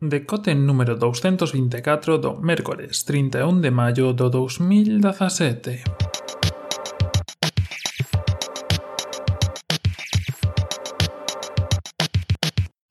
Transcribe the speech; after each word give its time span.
Decote 0.00 0.54
número 0.54 0.94
224 0.94 2.18
do 2.18 2.38
mércores 2.38 3.02
31 3.02 3.60
de 3.60 3.70
maio 3.74 4.12
do 4.14 4.30
2017. 4.30 5.82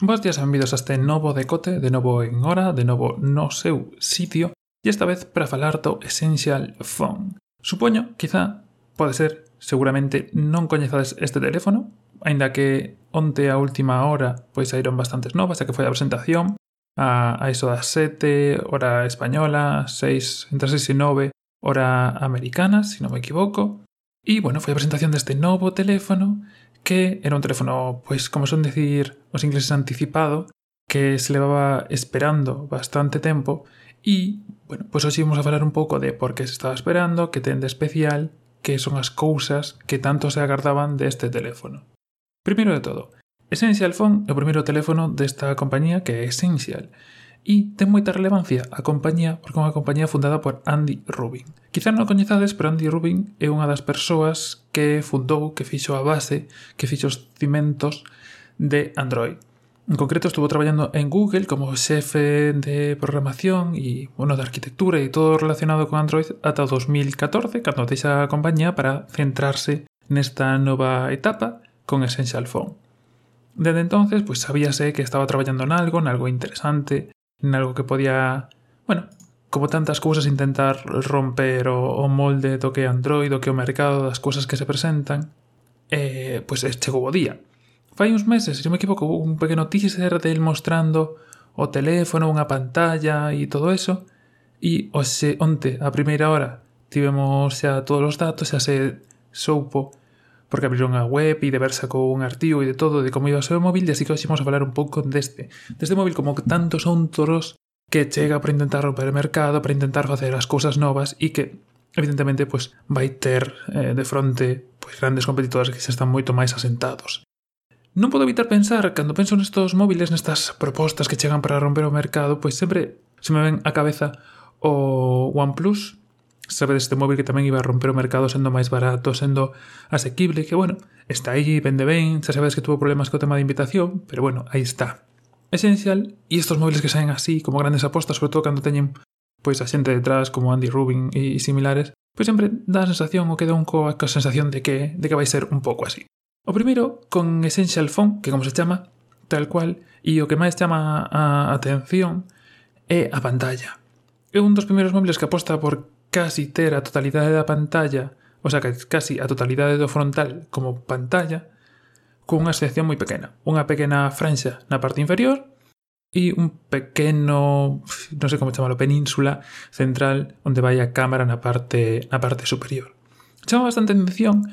Bos 0.03 0.19
días 0.19 0.35
e 0.35 0.43
benvidos 0.43 0.75
a 0.75 0.83
este 0.83 0.99
novo 0.99 1.31
decote, 1.31 1.79
de 1.79 1.87
novo 1.87 2.27
en 2.27 2.43
hora, 2.43 2.75
de 2.75 2.83
novo 2.83 3.15
no 3.23 3.55
seu 3.55 3.95
sitio, 4.03 4.51
e 4.83 4.91
esta 4.91 5.07
vez 5.07 5.23
para 5.23 5.47
falar 5.47 5.79
do 5.79 6.03
Essential 6.03 6.75
Phone. 6.83 7.39
Supoño, 7.63 8.19
quizá, 8.19 8.67
pode 8.99 9.15
ser, 9.15 9.47
seguramente 9.63 10.27
non 10.35 10.67
coñezades 10.67 11.15
este 11.23 11.39
teléfono, 11.39 11.87
aínda 12.19 12.51
que 12.51 12.99
onte 13.15 13.47
a 13.47 13.55
última 13.55 14.03
hora 14.03 14.43
pois 14.51 14.75
saíron 14.75 14.99
bastantes 14.99 15.39
novas, 15.39 15.55
xa 15.55 15.63
que 15.63 15.71
foi 15.71 15.87
a 15.87 15.93
presentación, 15.95 16.59
a, 16.97 17.37
a 17.37 17.45
iso 17.53 17.69
das 17.69 17.85
7, 17.93 18.59
hora 18.65 19.05
española, 19.05 19.85
6, 19.87 20.49
entre 20.51 20.67
6 20.67 20.89
e 20.89 20.95
9, 20.97 21.31
hora 21.61 22.17
americana, 22.17 22.83
se 22.83 22.97
si 22.97 23.03
non 23.05 23.13
me 23.13 23.21
equivoco. 23.21 23.85
E, 24.25 24.41
bueno, 24.41 24.59
foi 24.59 24.73
a 24.73 24.77
presentación 24.81 25.13
deste 25.13 25.37
novo 25.37 25.71
teléfono, 25.71 26.43
que 26.81 27.21
era 27.21 27.37
un 27.37 27.45
teléfono, 27.45 28.01
pois, 28.03 28.27
como 28.27 28.49
son 28.49 28.65
decir 28.65 29.21
os 29.31 29.45
ingleses 29.45 29.71
anticipado, 29.71 30.49
que 30.89 31.19
se 31.19 31.31
levaba 31.31 31.85
esperando 31.93 32.67
bastante 32.67 33.19
tempo 33.19 33.63
e, 34.03 34.39
bueno, 34.67 34.87
pois 34.89 35.03
hoxe 35.05 35.23
vamos 35.23 35.39
a 35.39 35.45
falar 35.45 35.61
un 35.63 35.75
pouco 35.75 35.99
de 35.99 36.11
por 36.15 36.33
que 36.33 36.47
se 36.47 36.55
estaba 36.55 36.73
esperando, 36.73 37.29
que 37.29 37.43
ten 37.43 37.59
de 37.59 37.67
especial, 37.67 38.31
que 38.63 38.79
son 38.79 38.97
as 38.97 39.11
cousas 39.11 39.77
que 39.85 39.99
tanto 39.99 40.31
se 40.31 40.39
agardaban 40.39 40.97
deste 40.97 41.29
teléfono. 41.29 41.85
Primeiro 42.43 42.73
de 42.73 42.83
todo, 42.83 43.11
Essential 43.49 43.93
Phone 43.95 44.27
é 44.27 44.35
o 44.35 44.39
primeiro 44.39 44.67
teléfono 44.67 45.07
desta 45.07 45.55
compañía 45.55 46.03
que 46.03 46.19
é 46.19 46.27
Essential 46.27 46.91
e 47.47 47.71
ten 47.79 47.87
moita 47.87 48.11
relevancia 48.11 48.67
a 48.75 48.83
compañía 48.83 49.39
porque 49.39 49.55
é 49.55 49.63
unha 49.63 49.71
compañía 49.71 50.11
fundada 50.11 50.43
por 50.43 50.59
Andy 50.67 50.99
Rubin. 51.07 51.47
Quizá 51.71 51.95
non 51.95 52.03
o 52.03 52.09
coñezades, 52.11 52.51
pero 52.51 52.75
Andy 52.75 52.91
Rubin 52.91 53.39
é 53.39 53.47
unha 53.47 53.63
das 53.63 53.79
persoas 53.79 54.67
que 54.75 54.99
fundou, 54.99 55.55
que 55.55 55.63
fixo 55.63 55.95
a 55.95 56.03
base, 56.03 56.51
que 56.75 56.91
fixo 56.91 57.07
os 57.07 57.31
cimentos 57.39 58.03
de 58.59 58.91
Android. 58.99 59.39
En 59.87 59.95
concreto 59.95 60.27
estuvo 60.27 60.51
traballando 60.51 60.91
en 60.91 61.07
Google 61.07 61.47
como 61.47 61.71
xefe 61.79 62.51
de 62.51 62.99
programación 62.99 63.79
e, 63.79 64.11
bueno, 64.19 64.35
de 64.35 64.43
arquitectura 64.43 64.99
e 64.99 65.07
todo 65.07 65.39
relacionado 65.39 65.87
con 65.87 66.03
Android 66.03 66.35
ata 66.43 66.67
2014, 66.67 67.63
cando 67.63 67.87
deixa 67.87 68.27
a 68.27 68.27
compañía 68.27 68.75
para 68.75 69.07
centrarse 69.07 69.87
nesta 70.11 70.59
nova 70.59 71.15
etapa 71.15 71.63
con 71.87 72.03
Essential 72.03 72.51
Phone. 72.51 72.86
Desde 73.57 73.79
entonces, 73.79 74.21
pues 74.21 74.39
sabíase 74.39 74.93
que 74.93 75.01
estaba 75.01 75.25
traballando 75.25 75.63
en 75.63 75.71
algo, 75.71 75.97
en 75.97 76.07
algo 76.07 76.27
interesante, 76.27 77.11
en 77.41 77.55
algo 77.55 77.73
que 77.73 77.83
podía, 77.83 78.49
bueno, 78.85 79.07
como 79.49 79.67
tantas 79.67 79.99
cousas 79.99 80.27
intentar 80.27 80.85
romper 80.85 81.67
o, 81.67 81.97
o 81.97 82.07
molde 82.07 82.61
do 82.61 82.69
que 82.69 82.85
é 82.85 82.87
Android, 82.87 83.33
do 83.33 83.41
que 83.41 83.49
é 83.49 83.53
o 83.53 83.57
mercado, 83.57 84.05
das 84.05 84.21
cousas 84.21 84.45
que 84.45 84.61
se 84.61 84.69
presentan, 84.69 85.33
eh, 85.89 86.45
pois 86.45 86.61
chegou 86.77 87.01
o 87.01 87.09
día. 87.09 87.41
Fai 87.97 88.13
uns 88.13 88.29
meses, 88.29 88.61
se 88.61 88.63
non 88.69 88.77
me 88.77 88.79
equivoco, 88.79 89.09
un 89.09 89.41
pequeno 89.41 89.73
teaser 89.73 90.21
del 90.21 90.37
mostrando 90.37 91.17
o 91.57 91.73
teléfono, 91.73 92.29
unha 92.29 92.45
pantalla 92.45 93.33
e 93.33 93.49
todo 93.49 93.73
eso, 93.73 94.05
e 94.61 94.93
hoxe, 94.93 95.33
onte, 95.41 95.81
a 95.81 95.89
primeira 95.89 96.29
hora, 96.29 96.61
tivemos 96.93 97.57
xa 97.57 97.81
todos 97.89 98.05
os 98.05 98.21
datos, 98.21 98.53
xa 98.53 98.61
se 98.61 99.01
soupo 99.33 99.97
porque 100.49 100.67
abriron 100.67 100.95
a 100.95 101.03
web 101.03 101.39
e 101.43 101.49
de 101.51 101.59
ver 101.59 101.75
sacou 101.75 102.11
un 102.11 102.23
artigo 102.23 102.63
e 102.63 102.69
de 102.69 102.75
todo 102.75 103.03
de 103.03 103.11
como 103.11 103.27
iba 103.27 103.39
o 103.39 103.45
seu 103.45 103.59
móvil, 103.59 103.83
e 103.87 103.91
así 103.91 104.07
que 104.07 104.15
hoxe 104.15 104.27
vamos 104.27 104.43
a 104.43 104.47
falar 104.47 104.63
un 104.63 104.71
pouco 104.71 105.03
deste. 105.03 105.51
Deste 105.75 105.95
móvil 105.95 106.15
como 106.15 106.35
que 106.35 106.45
tantos 106.45 106.87
outros 106.87 107.59
que 107.87 108.07
chega 108.07 108.39
para 108.39 108.55
intentar 108.55 108.83
romper 108.83 109.07
o 109.07 109.15
mercado, 109.15 109.63
para 109.63 109.75
intentar 109.75 110.07
facer 110.07 110.35
as 110.35 110.47
cousas 110.47 110.75
novas 110.75 111.15
e 111.19 111.31
que 111.31 111.59
evidentemente 111.95 112.45
pois 112.45 112.71
pues, 112.71 112.79
vai 112.87 113.07
ter 113.15 113.55
eh, 113.73 113.95
de 113.95 114.03
fronte 114.03 114.63
pois 114.79 114.95
pues, 114.95 115.01
grandes 115.03 115.27
competidores 115.27 115.71
que 115.71 115.83
xa 115.83 115.91
están 115.91 116.11
moito 116.11 116.31
máis 116.31 116.55
asentados. 116.55 117.27
Non 117.97 118.13
podo 118.13 118.29
evitar 118.29 118.45
pensar, 118.45 118.85
cando 118.93 119.17
penso 119.17 119.33
nestos 119.33 119.73
móviles, 119.73 120.13
nestas 120.13 120.53
propostas 120.55 121.09
que 121.09 121.17
chegan 121.17 121.41
para 121.41 121.57
romper 121.57 121.83
o 121.83 121.91
mercado, 121.91 122.37
pois 122.37 122.53
sempre 122.53 123.01
se 123.19 123.33
me 123.33 123.41
ven 123.41 123.57
a 123.65 123.73
cabeza 123.73 124.21
o 124.61 125.33
OnePlus, 125.33 125.96
sabe 126.47 126.73
deste 126.73 126.95
móvil 126.95 127.19
que 127.19 127.27
tamén 127.27 127.45
iba 127.45 127.59
a 127.59 127.65
romper 127.65 127.91
o 127.91 127.97
mercado 127.97 128.31
sendo 128.31 128.49
máis 128.49 128.71
barato, 128.71 129.13
sendo 129.13 129.53
asequible, 129.91 130.47
que 130.47 130.55
bueno, 130.55 130.79
está 131.07 131.35
aí, 131.35 131.59
vende 131.59 131.83
ben, 131.83 132.23
xa 132.23 132.31
sabes 132.33 132.55
que 132.55 132.63
tuvo 132.63 132.79
problemas 132.79 133.11
co 133.11 133.19
tema 133.19 133.35
de 133.35 133.43
invitación, 133.43 134.03
pero 134.07 134.23
bueno, 134.23 134.47
aí 134.49 134.63
está. 134.63 135.07
Esencial, 135.51 136.15
e 136.27 136.35
estos 136.39 136.59
móviles 136.59 136.83
que 136.83 136.91
saen 136.91 137.11
así, 137.11 137.39
como 137.39 137.59
grandes 137.59 137.87
apostas, 137.87 138.19
sobre 138.19 138.31
todo 138.31 138.43
cando 138.47 138.65
teñen 138.65 138.95
pois 139.43 139.61
a 139.63 139.69
xente 139.69 139.93
detrás 139.93 140.27
como 140.33 140.51
Andy 140.51 140.67
Rubin 140.67 141.13
e, 141.13 141.39
similares, 141.39 141.93
pois 142.17 142.27
sempre 142.27 142.51
dá 142.65 142.83
a 142.83 142.91
sensación 142.91 143.29
ou 143.31 143.39
queda 143.39 143.55
un 143.55 143.63
coa 143.63 143.95
co 143.95 144.09
sensación 144.09 144.51
de 144.51 144.59
que, 144.59 144.97
de 144.97 145.05
que 145.07 145.15
vai 145.15 145.29
ser 145.29 145.47
un 145.53 145.63
pouco 145.63 145.87
así. 145.87 146.03
O 146.43 146.55
primeiro, 146.55 147.03
con 147.07 147.43
Essential 147.43 147.87
Phone, 147.87 148.19
que 148.19 148.31
como 148.31 148.43
se 148.43 148.55
chama, 148.55 148.91
tal 149.27 149.47
cual, 149.47 149.83
e 150.03 150.19
o 150.23 150.27
que 150.27 150.39
máis 150.39 150.55
chama 150.55 151.05
a 151.07 151.51
atención 151.55 152.27
é 152.87 153.11
a 153.11 153.19
pantalla. 153.19 153.79
É 154.31 154.39
un 154.39 154.55
dos 154.55 154.67
primeiros 154.67 154.91
móviles 154.91 155.15
que 155.15 155.27
aposta 155.27 155.59
por 155.59 155.87
casi 156.09 156.49
ter 156.49 156.73
a 156.73 156.83
totalidade 156.83 157.31
da 157.33 157.45
pantalla, 157.45 158.15
o 158.41 158.49
sea, 158.49 158.61
casi 158.61 159.19
a 159.19 159.27
totalidade 159.27 159.77
do 159.77 159.91
frontal 159.91 160.47
como 160.49 160.83
pantalla, 160.83 161.51
cunha 162.27 162.51
sección 162.51 162.87
moi 162.87 162.99
pequena. 162.99 163.35
Unha 163.47 163.65
pequena 163.65 164.11
franxa 164.11 164.63
na 164.67 164.83
parte 164.83 164.99
inferior 164.99 165.47
e 166.11 166.31
un 166.35 166.51
pequeno, 166.71 167.83
non 168.15 168.27
sei 168.31 168.39
como 168.39 168.55
chamalo, 168.55 168.79
península 168.79 169.43
central 169.69 170.35
onde 170.47 170.63
vai 170.63 170.79
a 170.79 170.95
cámara 170.95 171.27
na 171.27 171.43
parte, 171.43 172.07
na 172.11 172.19
parte 172.19 172.47
superior. 172.47 172.95
Chama 173.47 173.71
bastante 173.71 173.95
atención 173.95 174.43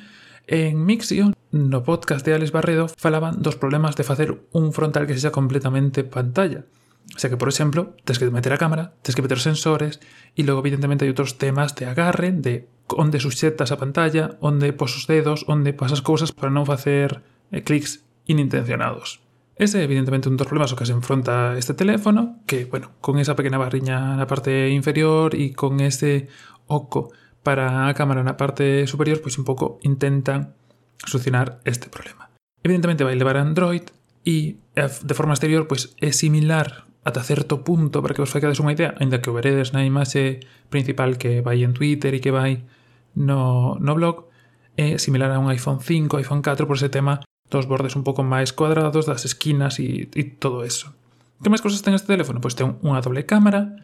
En 0.47 0.84
Mixion, 0.84 1.32
no 1.53 1.82
podcast 1.84 2.25
de 2.26 2.34
Alex 2.34 2.53
Barredo, 2.53 2.88
falaban 2.88 3.41
dos 3.41 3.56
problemas 3.56 3.97
de 3.97 4.04
facer 4.04 4.44
un 4.53 4.75
frontal 4.75 5.06
que 5.06 5.15
sexa 5.15 5.32
completamente 5.32 6.04
pantalla. 6.04 6.69
O 7.12 7.19
sea 7.19 7.28
que, 7.28 7.37
por 7.37 7.48
exemplo, 7.48 7.94
tens 8.04 8.19
que 8.19 8.31
meter 8.31 8.53
a 8.53 8.59
cámara, 8.59 8.97
tens 9.04 9.15
que 9.15 9.22
meter 9.22 9.38
sensores 9.38 10.00
e 10.32 10.42
logo 10.42 10.65
evidentemente 10.65 11.04
hai 11.04 11.12
outros 11.12 11.37
temas 11.37 11.76
de 11.76 11.84
agarre, 11.84 12.32
de 12.32 12.66
onde 12.97 13.20
suxetas 13.20 13.70
a 13.70 13.78
pantalla, 13.78 14.41
onde 14.41 14.72
pos 14.72 14.97
os 14.97 15.04
dedos, 15.04 15.44
onde 15.47 15.76
pasas 15.76 16.00
cousas 16.00 16.32
para 16.32 16.50
non 16.50 16.65
facer 16.65 17.20
eh, 17.53 17.60
clics 17.60 18.03
inintencionados. 18.25 19.20
Ese 19.54 19.78
é 19.78 19.87
evidentemente 19.87 20.26
un 20.26 20.34
dos 20.34 20.50
problemas 20.50 20.75
que 20.75 20.88
se 20.88 20.97
enfronta 20.97 21.54
este 21.54 21.78
teléfono, 21.78 22.42
que, 22.48 22.66
bueno, 22.66 22.91
con 22.98 23.22
esa 23.22 23.38
pequena 23.38 23.60
barriña 23.60 24.19
na 24.19 24.26
parte 24.26 24.72
inferior 24.75 25.38
e 25.38 25.54
con 25.54 25.78
ese 25.78 26.26
oco 26.66 27.15
para 27.47 27.86
a 27.86 27.94
cámara 27.94 28.26
na 28.26 28.34
parte 28.34 28.88
superior, 28.91 29.22
pois 29.22 29.38
un 29.38 29.47
pouco 29.47 29.78
intentan 29.86 30.59
solucionar 31.06 31.62
este 31.62 31.86
problema. 31.86 32.34
Evidentemente 32.65 33.04
vai 33.04 33.15
levar 33.15 33.38
a 33.38 33.44
Android 33.47 33.86
e 34.25 34.59
de 34.75 35.15
forma 35.15 35.36
exterior 35.36 35.69
pois 35.69 35.92
é 36.00 36.10
similar 36.10 36.84
ata 37.04 37.22
certo 37.22 37.60
punto 37.62 38.00
para 38.00 38.16
que 38.16 38.25
vos 38.25 38.32
facades 38.32 38.59
unha 38.65 38.72
idea, 38.72 38.97
aínda 38.97 39.20
que 39.20 39.28
o 39.28 39.37
veredes 39.37 39.76
na 39.76 39.84
imaxe 39.84 40.41
principal 40.72 41.20
que 41.20 41.44
vai 41.44 41.60
en 41.60 41.76
Twitter 41.76 42.16
e 42.16 42.20
que 42.25 42.32
vai 42.32 42.65
no, 43.12 43.76
no 43.76 43.92
blog, 43.92 44.32
é 44.75 44.98
similar 44.98 45.31
a 45.31 45.38
un 45.38 45.53
iPhone 45.53 45.78
5, 45.78 46.19
iPhone 46.19 46.42
4 46.42 46.66
por 46.66 46.81
ese 46.81 46.88
tema 46.88 47.20
dos 47.53 47.69
bordes 47.69 47.94
un 47.94 48.03
pouco 48.03 48.25
máis 48.25 48.50
cuadrados, 48.56 49.04
das 49.06 49.28
esquinas 49.28 49.78
e, 49.78 50.09
e 50.10 50.22
todo 50.41 50.65
eso. 50.65 50.97
Que 51.44 51.53
máis 51.53 51.60
cosas 51.60 51.84
ten 51.84 51.92
este 51.92 52.09
teléfono? 52.09 52.41
Pois 52.41 52.56
ten 52.56 52.81
unha 52.81 53.04
doble 53.04 53.28
cámara, 53.28 53.76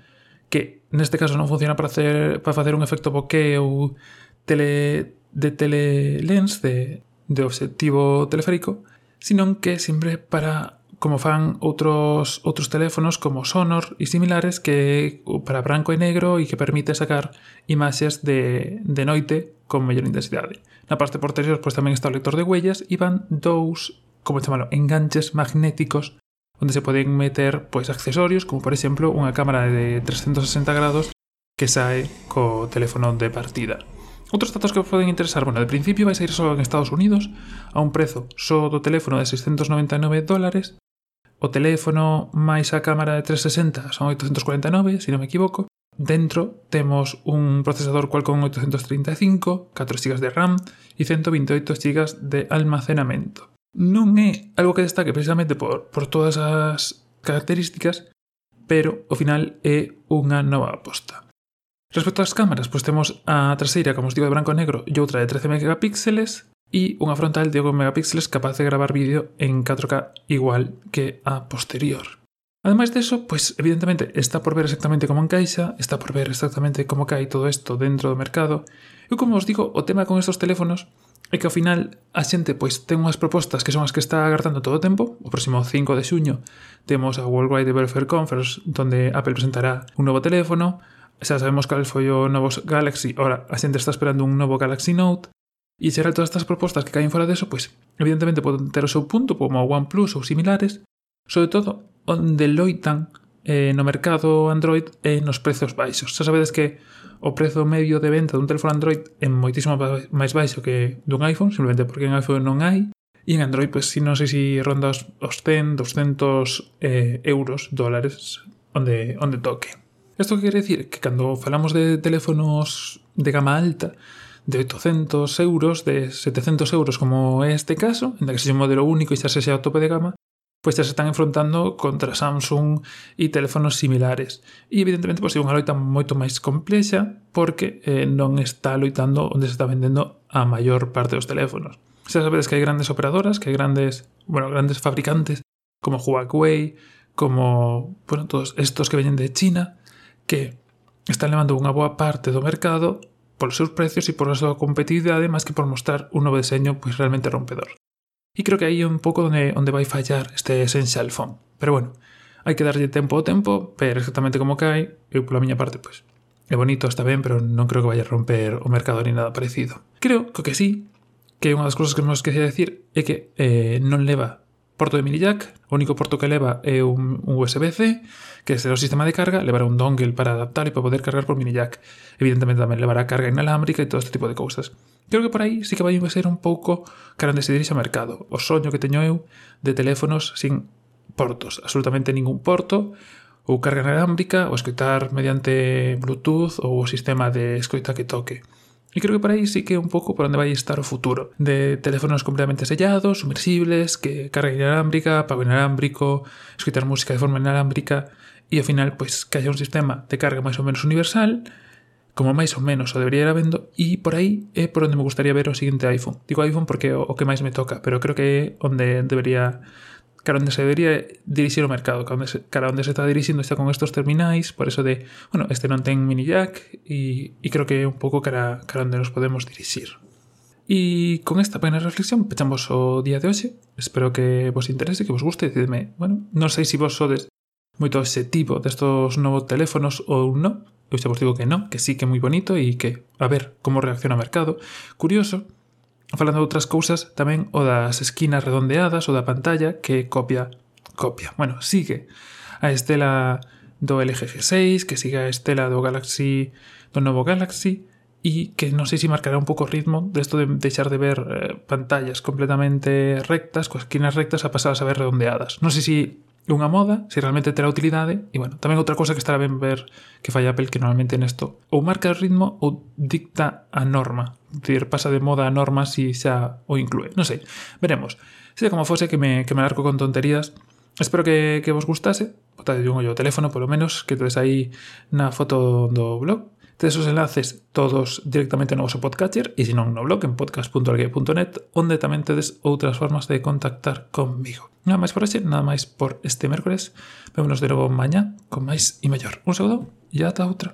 que 0.49 0.83
neste 0.91 1.21
caso 1.21 1.37
non 1.37 1.47
funciona 1.47 1.77
para 1.77 1.93
hacer 1.93 2.41
para 2.41 2.57
facer 2.57 2.73
un 2.73 2.83
efecto 2.83 3.13
bokeh 3.13 3.61
ou 3.61 3.95
tele 4.49 5.15
de 5.31 5.51
telelens 5.55 6.65
de 6.65 7.05
de 7.31 7.47
obxectivo 7.47 8.27
teleférico, 8.27 8.83
sino 9.21 9.61
que 9.61 9.79
sempre 9.79 10.19
para 10.19 10.80
como 11.01 11.17
fan 11.17 11.57
outros, 11.65 12.45
outros 12.45 12.69
teléfonos 12.69 13.17
como 13.17 13.49
Sonor 13.49 13.97
e 13.97 14.05
similares 14.05 14.61
que 14.61 15.25
para 15.49 15.65
branco 15.65 15.97
e 15.97 15.99
negro 15.99 16.37
e 16.37 16.45
que 16.45 16.61
permite 16.61 16.93
sacar 16.93 17.33
imaxes 17.65 18.21
de, 18.21 18.85
de 18.85 19.09
noite 19.09 19.57
con 19.65 19.89
mellor 19.89 20.05
intensidade. 20.05 20.61
Na 20.93 21.01
parte 21.01 21.17
posterior 21.17 21.65
pois 21.65 21.73
tamén 21.73 21.97
está 21.97 22.13
o 22.13 22.15
lector 22.15 22.37
de 22.37 22.45
huellas 22.45 22.85
e 22.85 23.01
van 23.01 23.25
dous, 23.33 23.97
como 24.21 24.45
chamalo, 24.45 24.69
enganches 24.69 25.33
magnéticos 25.33 26.21
onde 26.61 26.77
se 26.77 26.85
poden 26.85 27.09
meter 27.17 27.73
pois 27.73 27.89
accesorios 27.89 28.45
como 28.45 28.61
por 28.61 28.77
exemplo 28.77 29.09
unha 29.09 29.33
cámara 29.33 29.73
de 29.73 30.05
360 30.05 30.69
grados 30.77 31.17
que 31.57 31.65
sae 31.65 32.13
co 32.29 32.69
teléfono 32.69 33.17
de 33.17 33.33
partida. 33.33 33.81
Outros 34.37 34.53
datos 34.53 34.77
que 34.77 34.85
vos 34.85 34.93
poden 34.93 35.09
interesar, 35.09 35.49
bueno, 35.49 35.65
de 35.65 35.67
principio 35.67 36.05
vais 36.05 36.21
a 36.21 36.29
ir 36.29 36.31
só 36.31 36.53
en 36.53 36.61
Estados 36.61 36.93
Unidos 36.93 37.33
a 37.73 37.81
un 37.81 37.89
prezo 37.89 38.29
só 38.37 38.69
do 38.69 38.85
teléfono 38.85 39.17
de 39.17 39.25
699 39.25 40.29
dólares 40.29 40.77
o 41.41 41.49
teléfono 41.49 42.29
máis 42.37 42.77
a 42.77 42.85
cámara 42.85 43.17
de 43.17 43.25
360 43.25 43.97
son 43.97 44.13
849, 44.13 45.01
se 45.01 45.09
non 45.09 45.25
me 45.25 45.27
equivoco. 45.27 45.73
Dentro 45.97 46.65
temos 46.69 47.21
un 47.25 47.65
procesador 47.65 48.09
Qualcomm 48.13 48.45
835, 48.45 49.73
4 49.73 49.97
GB 49.97 50.21
de 50.21 50.31
RAM 50.31 50.57
e 50.97 51.03
128 51.09 51.65
GB 51.77 51.99
de 52.21 52.45
almacenamento. 52.53 53.49
Non 53.73 54.21
é 54.21 54.53
algo 54.61 54.77
que 54.77 54.85
destaque 54.85 55.17
precisamente 55.17 55.57
por, 55.57 55.89
por 55.89 56.05
todas 56.07 56.37
as 56.37 57.09
características, 57.25 58.13
pero 58.69 59.09
ao 59.09 59.17
final 59.17 59.57
é 59.65 59.97
unha 60.13 60.45
nova 60.45 60.77
aposta. 60.77 61.25
Respecto 61.91 62.23
ás 62.23 62.37
cámaras, 62.37 62.71
pois 62.71 62.87
temos 62.87 63.25
a 63.27 63.57
traseira, 63.59 63.97
como 63.97 64.07
os 64.07 64.15
digo, 64.15 64.29
de 64.29 64.35
branco 64.35 64.53
e 64.53 64.59
negro 64.61 64.87
e 64.87 64.95
outra 65.03 65.19
de 65.19 65.27
13 65.27 65.51
megapíxeles, 65.51 66.50
e 66.71 66.97
unha 67.03 67.19
frontal 67.19 67.51
de 67.51 67.59
8 67.59 67.75
megapíxeles 67.75 68.31
capaz 68.31 68.59
de 68.59 68.67
gravar 68.67 68.95
vídeo 68.95 69.35
en 69.43 69.67
4K 69.67 70.15
igual 70.31 70.79
que 70.95 71.23
a 71.27 71.51
posterior. 71.51 72.21
Ademais 72.63 72.93
deso, 72.93 73.25
pois 73.25 73.57
evidentemente 73.57 74.13
está 74.15 74.45
por 74.45 74.55
ver 74.55 74.69
exactamente 74.69 75.09
como 75.09 75.25
encaixa, 75.25 75.75
está 75.81 75.99
por 75.99 76.13
ver 76.13 76.29
exactamente 76.29 76.85
como 76.85 77.09
cae 77.09 77.25
todo 77.25 77.49
isto 77.49 77.81
dentro 77.81 78.13
do 78.13 78.21
mercado. 78.21 78.69
Eu 79.09 79.17
como 79.17 79.41
os 79.41 79.49
digo, 79.49 79.73
o 79.73 79.83
tema 79.89 80.05
con 80.05 80.21
estos 80.21 80.37
teléfonos 80.37 80.85
é 81.33 81.39
que 81.39 81.49
ao 81.49 81.55
final 81.55 81.97
a 82.13 82.21
xente 82.21 82.53
pois 82.53 82.85
ten 82.85 83.01
unhas 83.01 83.17
propostas 83.17 83.65
que 83.65 83.73
son 83.73 83.81
as 83.81 83.97
que 83.97 84.03
está 84.03 84.29
agardando 84.29 84.61
todo 84.61 84.77
o 84.77 84.85
tempo. 84.85 85.17
O 85.25 85.33
próximo 85.33 85.65
5 85.65 85.97
de 85.97 86.05
xuño 86.05 86.35
temos 86.85 87.17
a 87.17 87.25
Worldwide 87.25 87.65
Developer 87.65 88.05
Conference 88.05 88.61
onde 88.77 89.09
Apple 89.15 89.41
presentará 89.41 89.89
un 89.97 90.05
novo 90.05 90.21
teléfono, 90.21 90.85
xa 91.25 91.41
sabemos 91.41 91.65
cal 91.65 91.89
foi 91.89 92.13
o 92.13 92.29
novo 92.29 92.53
Galaxy, 92.69 93.17
ora 93.17 93.49
a 93.49 93.57
xente 93.57 93.81
está 93.81 93.89
esperando 93.89 94.21
un 94.21 94.37
novo 94.37 94.61
Galaxy 94.61 94.93
Note, 94.93 95.33
E 95.81 95.89
xeral 95.89 96.13
todas 96.13 96.29
estas 96.29 96.45
propostas 96.45 96.85
que 96.85 96.93
caen 96.93 97.09
fora 97.09 97.25
deso, 97.25 97.49
pois, 97.49 97.73
evidentemente 97.97 98.45
poden 98.45 98.69
ter 98.69 98.85
o 98.85 98.93
seu 98.93 99.09
punto, 99.09 99.41
como 99.41 99.57
a 99.57 99.65
OnePlus 99.65 100.13
ou 100.15 100.23
similares, 100.23 100.85
sobre 101.25 101.49
todo 101.49 101.89
onde 102.05 102.47
loitan 102.53 103.09
eh, 103.49 103.73
no 103.73 103.83
mercado 103.83 104.53
Android 104.53 104.93
e 105.01 105.17
eh, 105.17 105.21
nos 105.25 105.41
prezos 105.41 105.73
baixos. 105.73 106.13
Xa 106.13 106.29
sabedes 106.29 106.53
que 106.53 106.85
o 107.25 107.33
prezo 107.33 107.65
medio 107.65 107.97
de 107.97 108.13
venta 108.13 108.37
dun 108.37 108.45
teléfono 108.45 108.77
Android 108.77 109.09
é 109.25 109.29
moitísimo 109.33 109.81
máis 110.13 110.37
baixo 110.37 110.61
que 110.61 111.01
dun 111.09 111.25
iPhone, 111.25 111.49
simplemente 111.49 111.89
porque 111.89 112.05
en 112.05 112.15
iPhone 112.15 112.45
non 112.45 112.61
hai, 112.61 112.93
E 113.29 113.37
en 113.37 113.43
Android, 113.45 113.69
pois, 113.69 113.87
si 113.87 114.01
non 114.01 114.17
sei 114.17 114.27
se 114.27 114.37
si 114.37 114.65
ronda 114.65 114.91
os, 114.91 115.05
os 115.21 115.45
100, 115.45 115.77
200 115.77 116.81
eh, 116.81 117.21
euros, 117.23 117.69
dólares, 117.71 118.41
onde, 118.73 119.15
onde 119.21 119.39
toque. 119.39 119.77
Isto 120.17 120.37
que 120.37 120.49
quere 120.49 120.65
dicir 120.65 120.89
que 120.89 121.01
cando 121.01 121.37
falamos 121.37 121.77
de 121.77 122.01
teléfonos 122.01 123.01
de 123.15 123.31
gama 123.31 123.57
alta, 123.57 123.95
de 124.51 124.59
800 124.67 125.41
euros, 125.41 125.85
de 125.87 126.11
700 126.11 126.73
euros 126.75 126.99
como 126.99 127.47
é 127.47 127.55
este 127.55 127.79
caso, 127.79 128.19
en 128.19 128.27
que 128.27 128.43
se 128.43 128.51
un 128.51 128.59
modelo 128.59 128.83
único 128.85 129.15
e 129.15 129.19
xa 129.19 129.31
se 129.31 129.41
o 129.55 129.63
tope 129.63 129.79
de 129.79 129.89
gama, 129.89 130.19
pois 130.61 130.77
xa 130.77 130.85
se 130.85 130.93
están 130.93 131.09
enfrontando 131.09 131.79
contra 131.81 132.13
Samsung 132.13 132.85
e 133.17 133.33
teléfonos 133.33 133.81
similares. 133.81 134.45
E 134.69 134.85
evidentemente 134.85 135.25
pois 135.25 135.33
é 135.33 135.41
unha 135.41 135.57
loita 135.57 135.73
moito 135.73 136.13
máis 136.13 136.37
complexa 136.43 137.23
porque 137.33 137.81
eh, 137.89 138.05
non 138.05 138.37
está 138.43 138.77
loitando 138.77 139.33
onde 139.33 139.49
se 139.49 139.57
está 139.57 139.65
vendendo 139.65 140.21
a 140.29 140.45
maior 140.45 140.93
parte 140.93 141.17
dos 141.17 141.25
teléfonos. 141.25 141.81
Xa 142.05 142.21
sabedes 142.21 142.51
que 142.51 142.61
hai 142.61 142.63
grandes 142.63 142.93
operadoras, 142.93 143.41
que 143.41 143.49
hai 143.49 143.57
grandes, 143.57 144.11
bueno, 144.29 144.53
grandes 144.53 144.83
fabricantes 144.83 145.41
como 145.81 145.97
Huawei, 145.97 146.77
como 147.17 147.97
bueno, 148.05 148.29
todos 148.29 148.53
estos 148.61 148.93
que 148.93 149.01
veñen 149.01 149.17
de 149.17 149.33
China, 149.33 149.81
que 150.29 150.61
están 151.09 151.33
levando 151.33 151.57
unha 151.57 151.73
boa 151.73 151.97
parte 151.97 152.31
do 152.37 152.45
mercado 152.45 153.01
polos 153.41 153.57
seus 153.57 153.73
precios 153.73 154.05
e 154.07 154.13
pola 154.13 154.37
súa 154.37 154.61
competitividade 154.61 155.33
máis 155.33 155.49
que 155.49 155.57
por 155.57 155.65
mostrar 155.65 156.13
un 156.13 156.29
novo 156.29 156.37
deseño 156.37 156.77
pois 156.77 157.01
realmente 157.01 157.33
rompedor. 157.33 157.73
E 158.37 158.45
creo 158.45 158.61
que 158.61 158.69
aí 158.69 158.85
é 158.85 158.87
un 158.87 159.01
pouco 159.01 159.25
onde, 159.27 159.57
onde 159.57 159.73
vai 159.73 159.89
fallar 159.89 160.29
este 160.37 160.61
Essential 160.61 161.09
Phone. 161.09 161.41
Pero 161.57 161.73
bueno, 161.73 161.97
hai 162.45 162.53
que 162.53 162.63
darlle 162.69 162.93
tempo 162.93 163.17
ao 163.17 163.25
tempo, 163.25 163.73
ver 163.81 163.97
exactamente 163.97 164.37
como 164.37 164.61
cae, 164.61 165.01
eu 165.09 165.25
pola 165.25 165.41
miña 165.41 165.57
parte, 165.57 165.81
pois, 165.81 166.05
é 166.53 166.55
bonito, 166.55 166.85
está 166.87 167.01
ben, 167.03 167.25
pero 167.25 167.41
non 167.41 167.65
creo 167.65 167.81
que 167.81 167.91
vaya 167.97 168.05
a 168.05 168.11
romper 168.13 168.61
o 168.61 168.69
mercado 168.69 169.01
ni 169.01 169.17
nada 169.17 169.33
parecido. 169.33 169.81
Creo 170.05 170.29
que 170.31 170.41
o 170.41 170.47
que 170.47 170.53
sí, 170.53 170.87
que 171.41 171.57
unha 171.57 171.65
das 171.65 171.75
cousas 171.75 171.97
que 171.97 172.05
me 172.05 172.13
esqueci 172.13 172.39
decir, 172.39 172.85
é 172.93 173.01
que 173.03 173.33
eh, 173.41 173.81
non 173.81 174.05
leva 174.05 174.45
porto 174.77 174.97
de 174.97 175.05
mini 175.05 175.21
jack, 175.21 175.53
o 175.69 175.77
único 175.77 175.97
porto 175.97 176.17
que 176.17 176.29
leva 176.29 176.61
é 176.65 176.81
un, 176.81 177.21
un 177.25 177.35
USB-C, 177.37 178.05
que 178.45 178.59
será 178.59 178.75
o 178.75 178.81
sistema 178.81 179.05
de 179.05 179.13
carga, 179.13 179.43
levará 179.43 179.65
un 179.65 179.77
dongle 179.77 180.13
para 180.13 180.33
adaptar 180.33 180.69
e 180.69 180.73
para 180.73 180.85
poder 180.85 181.01
cargar 181.01 181.25
por 181.27 181.37
mini 181.37 181.53
jack. 181.53 181.81
Evidentemente 182.17 182.61
tamén 182.61 182.81
levará 182.81 183.05
carga 183.05 183.29
inalámbrica 183.29 183.85
e 183.85 183.89
todo 183.91 184.01
este 184.01 184.15
tipo 184.15 184.29
de 184.29 184.37
cousas. 184.39 184.73
Creo 185.11 185.27
que 185.27 185.33
por 185.33 185.43
aí 185.43 185.67
sí 185.67 185.75
que 185.75 185.83
vai 185.83 185.97
ser 186.09 186.31
un 186.31 186.39
pouco 186.39 186.87
cara 187.19 187.35
onde 187.35 187.43
se 187.43 187.53
dirixe 187.53 187.75
ao 187.75 187.81
mercado. 187.81 188.31
O 188.31 188.39
soño 188.39 188.71
que 188.71 188.81
teño 188.81 189.03
eu 189.03 189.27
de 189.61 189.75
teléfonos 189.75 190.33
sin 190.39 190.71
portos, 191.19 191.61
absolutamente 191.61 192.15
ningún 192.15 192.41
porto, 192.41 192.95
ou 193.45 193.59
carga 193.59 193.83
inalámbrica, 193.83 194.49
ou 194.49 194.55
escoitar 194.55 195.11
mediante 195.11 195.99
Bluetooth 195.99 196.63
ou 196.63 196.81
o 196.81 196.87
sistema 196.87 197.29
de 197.35 197.59
escoita 197.59 197.93
que 197.93 198.07
toque. 198.07 198.47
E 198.91 198.99
creo 198.99 199.15
que 199.15 199.23
por 199.23 199.31
aí 199.31 199.47
sí 199.47 199.63
que 199.63 199.75
é 199.75 199.79
un 199.79 199.87
pouco 199.87 200.19
por 200.19 200.27
onde 200.27 200.35
vai 200.39 200.51
estar 200.51 200.79
o 200.83 200.87
futuro. 200.87 201.31
De 201.39 201.79
teléfonos 201.79 202.27
completamente 202.27 202.67
sellados, 202.67 203.23
sumersibles, 203.23 203.95
que 203.95 204.35
carga 204.35 204.51
inalámbrica, 204.51 205.31
pago 205.31 205.47
inalámbrico, 205.47 206.27
escutar 206.59 206.83
música 206.87 207.15
de 207.15 207.23
forma 207.23 207.39
inalámbrica 207.39 208.11
e 208.51 208.59
ao 208.59 208.67
final 208.67 208.99
pois 208.99 209.25
que 209.25 209.39
haya 209.39 209.51
un 209.51 209.57
sistema 209.57 210.05
de 210.11 210.19
carga 210.19 210.43
máis 210.43 210.59
ou 210.59 210.67
menos 210.67 210.83
universal 210.83 211.47
como 212.19 212.35
máis 212.35 212.59
ou 212.59 212.63
menos 212.63 212.93
o 212.93 212.99
debería 212.99 213.25
ir 213.25 213.31
habendo 213.31 213.71
e 213.79 213.97
por 214.03 214.19
aí 214.19 214.51
é 214.59 214.67
por 214.67 214.85
onde 214.85 214.99
me 214.99 215.07
gustaría 215.07 215.33
ver 215.33 215.49
o 215.49 215.55
seguinte 215.55 215.87
iPhone 215.87 216.19
digo 216.27 216.43
iPhone 216.43 216.67
porque 216.67 216.91
é 216.91 216.97
o, 216.99 217.07
o 217.07 217.15
que 217.15 217.25
máis 217.25 217.41
me 217.41 217.55
toca 217.55 217.81
pero 217.81 218.03
creo 218.03 218.19
que 218.19 218.27
é 218.27 218.43
onde 218.59 219.07
debería 219.07 219.63
cara 220.27 220.43
onde 220.43 220.51
se 220.51 220.67
debería 220.67 221.07
dirixir 221.25 221.63
o 221.63 221.71
mercado 221.71 222.03
cara 222.03 222.19
onde 222.19 222.29
se, 222.29 222.39
cara 222.51 222.69
onde 222.69 222.83
se 222.83 222.91
está 222.91 223.07
dirixindo 223.07 223.41
está 223.41 223.55
con 223.55 223.71
estos 223.71 223.95
terminais 223.95 224.51
por 224.53 224.67
eso 224.67 224.83
de, 224.83 225.07
bueno, 225.31 225.47
este 225.49 225.71
non 225.71 225.87
ten 225.87 226.03
mini 226.03 226.27
jack 226.27 226.83
e, 226.83 227.39
e 227.39 227.49
creo 227.49 227.65
que 227.65 227.81
é 227.81 227.87
un 227.87 227.97
pouco 227.97 228.19
cara, 228.21 228.61
cara 228.67 228.83
onde 228.83 228.99
nos 228.99 229.15
podemos 229.15 229.47
dirixir 229.47 230.03
E 230.71 231.19
con 231.27 231.43
esta 231.43 231.59
pequena 231.59 231.83
reflexión 231.83 232.31
pechamos 232.31 232.71
o 232.71 233.03
día 233.03 233.19
de 233.19 233.27
hoxe. 233.27 233.59
Espero 233.75 234.15
que 234.15 234.55
vos 234.55 234.71
interese, 234.71 235.03
que 235.03 235.11
vos 235.11 235.27
guste. 235.27 235.51
Decidme, 235.51 235.99
bueno, 235.99 236.31
non 236.31 236.47
sei 236.47 236.63
se 236.63 236.79
si 236.79 236.79
vos 236.79 236.95
sodes 236.95 237.27
moito 237.81 238.05
ese 238.05 238.29
tipo 238.29 238.61
destos 238.61 239.17
novos 239.17 239.49
teléfonos 239.49 240.05
ou 240.05 240.37
non, 240.37 240.69
eu 240.93 241.01
xa 241.01 241.09
vos 241.09 241.17
digo 241.17 241.33
que 241.33 241.49
non, 241.49 241.73
que 241.73 241.81
sí 241.81 241.97
que 241.97 242.05
é 242.05 242.11
moi 242.11 242.21
bonito 242.21 242.61
e 242.61 242.77
que 242.77 243.09
a 243.17 243.27
ver 243.27 243.57
como 243.65 243.81
reacciona 243.81 244.15
o 244.15 244.21
mercado. 244.21 244.61
Curioso, 245.01 245.49
falando 246.13 246.39
de 246.39 246.45
outras 246.45 246.69
cousas, 246.69 247.17
tamén 247.17 247.49
o 247.57 247.65
das 247.65 248.05
esquinas 248.05 248.45
redondeadas 248.45 249.09
ou 249.09 249.17
da 249.17 249.25
pantalla 249.25 249.81
que 249.81 250.11
copia, 250.13 250.53
copia, 250.93 251.33
bueno, 251.41 251.65
sigue 251.65 252.11
a 252.61 252.69
estela 252.69 253.41
do 253.81 254.05
LG 254.05 254.29
G6, 254.29 254.85
que 254.85 255.01
sigue 255.01 255.17
a 255.17 255.33
estela 255.33 255.73
do 255.73 255.81
Galaxy, 255.81 256.53
do 256.93 257.01
novo 257.01 257.25
Galaxy, 257.25 257.89
e 258.21 258.53
que 258.53 258.69
non 258.69 258.85
sei 258.85 259.01
se 259.01 259.09
marcará 259.09 259.41
un 259.41 259.49
pouco 259.49 259.65
o 259.65 259.71
ritmo 259.71 260.13
desto 260.13 260.37
de 260.37 260.45
deixar 260.45 260.93
de 260.93 261.01
ver 261.01 261.19
eh, 261.25 261.57
pantallas 261.65 262.21
completamente 262.21 263.17
rectas, 263.25 263.73
coas 263.73 263.89
esquinas 263.89 264.13
rectas 264.13 264.45
a 264.45 264.53
pasar 264.53 264.77
a 264.77 264.85
ver 264.85 265.01
redondeadas. 265.01 265.65
Non 265.65 265.73
sei 265.73 265.81
se 265.81 265.97
unha 266.49 266.71
moda, 266.73 267.05
se 267.13 267.21
realmente 267.21 267.53
terá 267.53 267.69
utilidade, 267.69 268.25
e 268.33 268.37
bueno, 268.41 268.57
tamén 268.57 268.81
outra 268.81 268.97
cosa 268.97 269.13
que 269.13 269.23
estará 269.23 269.37
ben 269.37 269.61
ver 269.61 269.87
que 270.25 270.33
falla 270.33 270.57
Apple 270.57 270.73
que 270.73 270.81
normalmente 270.81 271.21
nesto 271.21 271.61
ou 271.69 271.85
marca 271.85 272.11
o 272.11 272.17
ritmo 272.17 272.57
ou 272.65 272.87
dicta 272.97 273.69
a 273.71 273.85
norma, 273.85 274.41
decir, 274.51 274.89
pasa 274.89 275.13
de 275.13 275.21
moda 275.21 275.45
a 275.47 275.53
norma 275.53 275.85
si 275.85 276.17
xa 276.17 276.65
o 276.67 276.81
inclúe, 276.81 277.13
non 277.15 277.29
sei, 277.29 277.45
veremos. 277.79 278.17
Se 278.57 278.69
como 278.69 278.89
fose 278.89 279.07
que 279.07 279.21
me, 279.21 279.45
que 279.47 279.55
me 279.55 279.63
largo 279.63 279.85
con 279.85 280.01
tonterías, 280.01 280.53
espero 280.99 281.23
que, 281.23 281.63
que 281.65 281.73
vos 281.73 281.87
gustase, 281.87 282.35
botade 282.57 282.85
un 282.89 282.99
ollo 282.99 283.15
o 283.15 283.19
teléfono 283.19 283.53
polo 283.53 283.71
menos 283.71 284.03
que 284.03 284.19
tedes 284.19 284.37
aí 284.37 284.75
na 285.15 285.31
foto 285.31 285.89
do 285.93 286.19
blog, 286.19 286.51
esos 286.89 287.07
enlaces 287.07 287.65
todos 287.73 288.23
directamente 288.25 288.77
no 288.77 288.85
vosso 288.85 289.01
podcatcher 289.01 289.53
e 289.57 289.65
senón 289.65 289.93
no 289.93 290.05
blog 290.05 290.25
en 290.25 290.37
podcast.org.net 290.37 291.73
onde 291.77 292.01
tamén 292.01 292.25
tedes 292.25 292.61
outras 292.63 293.01
formas 293.01 293.29
de 293.29 293.41
contactar 293.41 294.13
conmigo. 294.13 294.69
Nada 294.85 295.01
máis 295.01 295.13
por 295.13 295.25
hoxe, 295.25 295.41
nada 295.41 295.65
máis 295.65 295.89
por 295.89 296.21
este 296.25 296.49
mércores. 296.53 296.93
Vémonos 297.33 297.65
de 297.65 297.69
novo 297.73 297.89
mañá 297.89 298.37
con 298.53 298.69
máis 298.69 299.01
e 299.01 299.09
mellor. 299.09 299.41
Un 299.49 299.57
saludo 299.57 299.89
e 300.13 300.21
ata 300.25 300.45
outra. 300.45 300.69